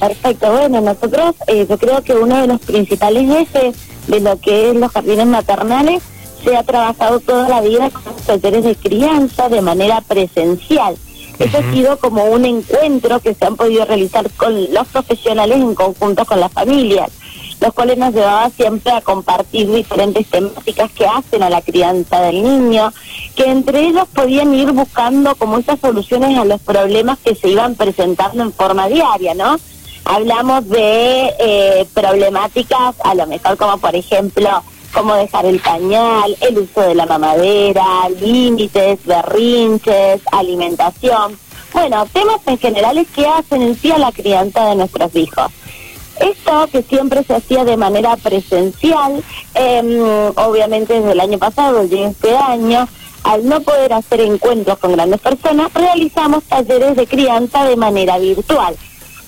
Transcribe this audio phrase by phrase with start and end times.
[0.00, 3.76] Perfecto, bueno, nosotros eh, yo creo que uno de los principales ejes
[4.06, 6.02] de lo que es los jardines maternales
[6.42, 10.96] se ha trabajado toda la vida con los talleres de crianza de manera presencial.
[11.38, 15.74] Eso ha sido como un encuentro que se han podido realizar con los profesionales en
[15.74, 17.10] conjunto con las familias,
[17.60, 22.42] los cuales nos llevaba siempre a compartir diferentes temáticas que hacen a la crianza del
[22.42, 22.90] niño,
[23.36, 27.74] que entre ellos podían ir buscando como esas soluciones a los problemas que se iban
[27.74, 29.58] presentando en forma diaria, ¿no?
[30.12, 34.60] Hablamos de eh, problemáticas, a lo mejor como por ejemplo,
[34.92, 41.38] cómo dejar el pañal, el uso de la mamadera, límites, berrinches, alimentación.
[41.72, 45.52] Bueno, temas en generales que hacen en sí a la crianza de nuestros hijos.
[46.18, 49.22] Esto que siempre se hacía de manera presencial,
[49.54, 50.02] em,
[50.34, 52.88] obviamente desde el año pasado y este año,
[53.22, 58.74] al no poder hacer encuentros con grandes personas, realizamos talleres de crianza de manera virtual.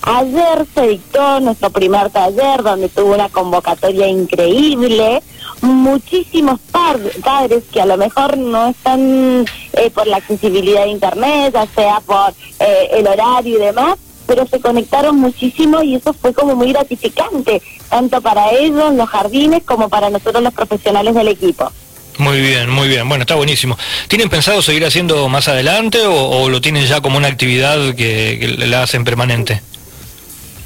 [0.05, 5.23] Ayer se dictó nuestro primer taller donde tuvo una convocatoria increíble,
[5.61, 6.59] muchísimos
[7.23, 12.01] padres que a lo mejor no están eh, por la accesibilidad de internet, ya sea
[12.01, 16.73] por eh, el horario y demás, pero se conectaron muchísimo y eso fue como muy
[16.73, 21.71] gratificante, tanto para ellos, los jardines, como para nosotros los profesionales del equipo.
[22.17, 23.07] Muy bien, muy bien.
[23.07, 23.77] Bueno, está buenísimo.
[24.09, 28.83] ¿Tienen pensado seguir haciendo más adelante o, lo tienen ya como una actividad que la
[28.83, 29.61] hacen permanente?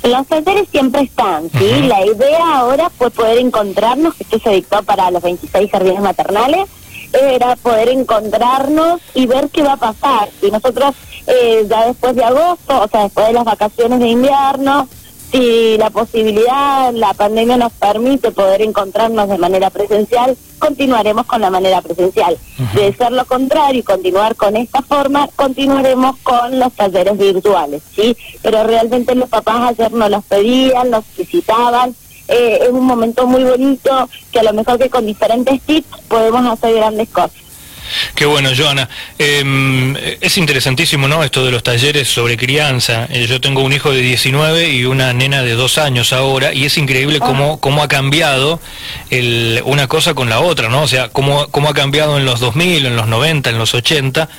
[0.07, 1.81] Los talleres siempre están, ¿sí?
[1.81, 6.69] La idea ahora fue poder encontrarnos, que esto se dictó para los 26 jardines maternales,
[7.11, 10.29] era poder encontrarnos y ver qué va a pasar.
[10.41, 10.95] Y nosotros
[11.27, 14.87] eh, ya después de agosto, o sea, después de las vacaciones de invierno,
[15.31, 21.49] si la posibilidad, la pandemia nos permite poder encontrarnos de manera presencial, continuaremos con la
[21.49, 22.37] manera presencial.
[22.73, 28.15] De ser lo contrario y continuar con esta forma, continuaremos con los talleres virtuales, ¿sí?
[28.41, 31.95] Pero realmente los papás ayer nos los pedían, nos visitaban,
[32.27, 36.45] eh, es un momento muy bonito que a lo mejor que con diferentes tips podemos
[36.45, 37.46] hacer grandes cosas.
[38.15, 38.89] Qué bueno, Joana.
[39.17, 41.23] Em, es interesantísimo, ¿no?
[41.23, 43.07] Esto de los talleres sobre crianza.
[43.09, 46.65] Eh, yo tengo un hijo de 19 y una nena de dos años ahora, y
[46.65, 47.57] es increíble cómo, ah.
[47.59, 48.59] cómo ha cambiado
[49.09, 50.83] el, una cosa con la otra, ¿no?
[50.83, 54.29] O sea, cómo, cómo ha cambiado en los 2000, en los 90, en los 80,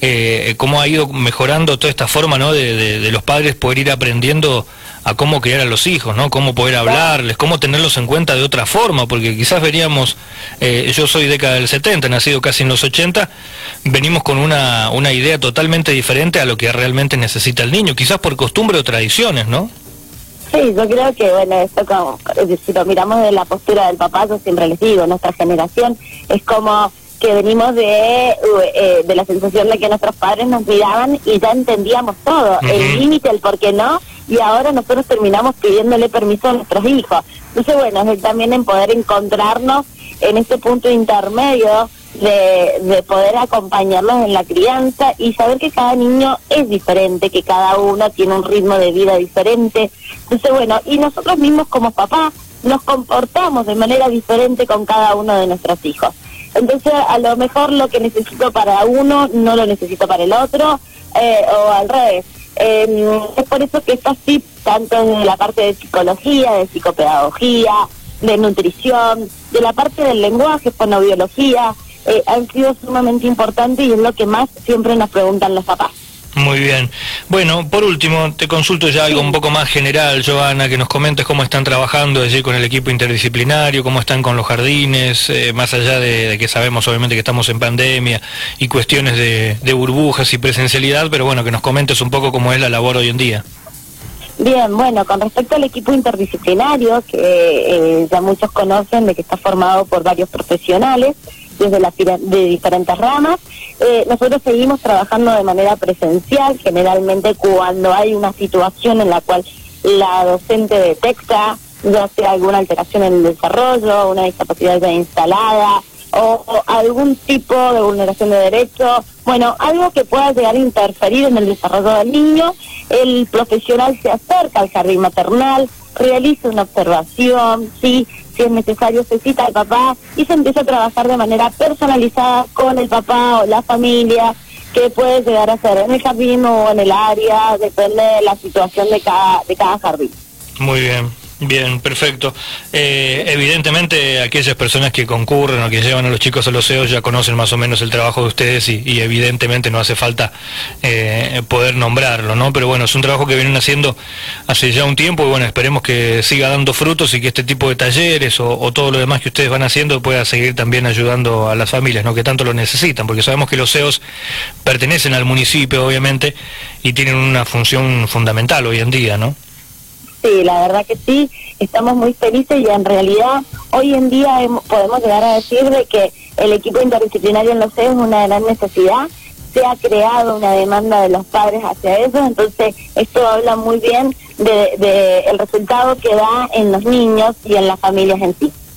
[0.00, 2.52] eh, cómo ha ido mejorando toda esta forma, ¿no?
[2.52, 4.66] De, de los padres poder ir aprendiendo
[5.04, 6.30] a cómo criar a los hijos, ¿no?
[6.30, 10.16] Cómo poder hablarles, cómo tenerlos en cuenta de otra forma, porque quizás veníamos,
[10.60, 13.30] eh, yo soy década del 70, nacido casi en los 80,
[13.84, 18.18] venimos con una, una idea totalmente diferente a lo que realmente necesita el niño, quizás
[18.18, 19.70] por costumbre o tradiciones, ¿no?
[20.52, 22.18] Sí, yo creo que, bueno, esto como,
[22.66, 25.96] si lo miramos de la postura del papá, yo siempre les digo, nuestra generación
[26.28, 31.20] es como que venimos de, eh, de la sensación de que nuestros padres nos miraban
[31.24, 36.08] y ya entendíamos todo, el límite, el por qué no, y ahora nosotros terminamos pidiéndole
[36.08, 37.22] permiso a nuestros hijos.
[37.48, 39.84] Entonces, bueno, es también en poder encontrarnos
[40.20, 45.94] en este punto intermedio de, de poder acompañarlos en la crianza y saber que cada
[45.94, 49.90] niño es diferente, que cada uno tiene un ritmo de vida diferente.
[50.22, 52.32] Entonces, bueno, y nosotros mismos como papás
[52.62, 56.14] nos comportamos de manera diferente con cada uno de nuestros hijos.
[56.54, 60.80] Entonces, a lo mejor lo que necesito para uno no lo necesito para el otro,
[61.20, 62.24] eh, o al revés.
[62.56, 67.72] Eh, es por eso que estos tips, tanto en la parte de psicología, de psicopedagogía,
[68.20, 71.74] de nutrición, de la parte del lenguaje, fonobiología,
[72.06, 75.90] eh, han sido sumamente importantes y es lo que más siempre nos preguntan los papás.
[76.40, 76.90] Muy bien.
[77.28, 81.26] Bueno, por último, te consulto ya algo un poco más general, Joana, que nos comentes
[81.26, 85.74] cómo están trabajando allí con el equipo interdisciplinario, cómo están con los jardines, eh, más
[85.74, 88.22] allá de, que sabemos obviamente que estamos en pandemia
[88.58, 92.60] y cuestiones de, burbujas y presencialidad, pero bueno, que nos comentes un poco cómo es
[92.60, 93.44] la labor hoy en día.
[94.38, 99.36] Bien, bueno, con respecto al equipo interdisciplinario, que eh, ya muchos conocen de que está
[99.36, 101.14] formado por varios profesionales,
[101.60, 103.38] desde las de diferentes ramas.
[103.78, 109.44] Eh, nosotros seguimos trabajando de manera presencial, generalmente cuando hay una situación en la cual
[109.84, 115.82] la docente detecta ya sea alguna alteración en el desarrollo, una discapacidad ya instalada
[116.12, 121.38] o, algún tipo de vulneración de derechos, bueno, algo que pueda llegar a interferir en
[121.38, 122.54] el desarrollo del niño,
[122.88, 125.68] el profesional se acerca al jardín maternal,
[126.00, 130.64] realiza una observación, sí, si es necesario se cita al papá y se empieza a
[130.64, 134.34] trabajar de manera personalizada con el papá o la familia
[134.72, 138.36] que puede llegar a ser en el jardín o en el área, depende de la
[138.36, 140.10] situación de cada, de cada jardín.
[140.58, 141.19] Muy bien.
[141.42, 142.34] Bien, perfecto.
[142.70, 146.90] Eh, evidentemente aquellas personas que concurren o que llevan a los chicos a los CEOs
[146.90, 150.32] ya conocen más o menos el trabajo de ustedes y, evidentemente no hace falta
[150.82, 152.52] eh, poder nombrarlo, ¿no?
[152.52, 153.96] Pero bueno, es un trabajo que vienen haciendo
[154.48, 157.70] hace ya un tiempo y bueno, esperemos que siga dando frutos y que este tipo
[157.70, 161.54] de talleres o, todo lo demás que ustedes van haciendo pueda seguir también ayudando a
[161.54, 162.14] las familias, ¿no?
[162.14, 164.02] Que tanto lo necesitan, porque sabemos que los CEOs
[164.62, 166.34] pertenecen al municipio, obviamente,
[166.82, 169.34] y tienen una función fundamental hoy en día, ¿no?
[170.22, 175.00] Sí, la verdad que sí, estamos muy felices y en realidad hoy en día podemos
[175.00, 179.08] llegar a decir de que el equipo interdisciplinario en los CEOs es una gran necesidad,
[179.52, 184.14] se ha creado una demanda de los padres hacia eso, entonces esto habla muy bien
[184.38, 188.52] del de, resultado que da en los niños y en las familias en sí.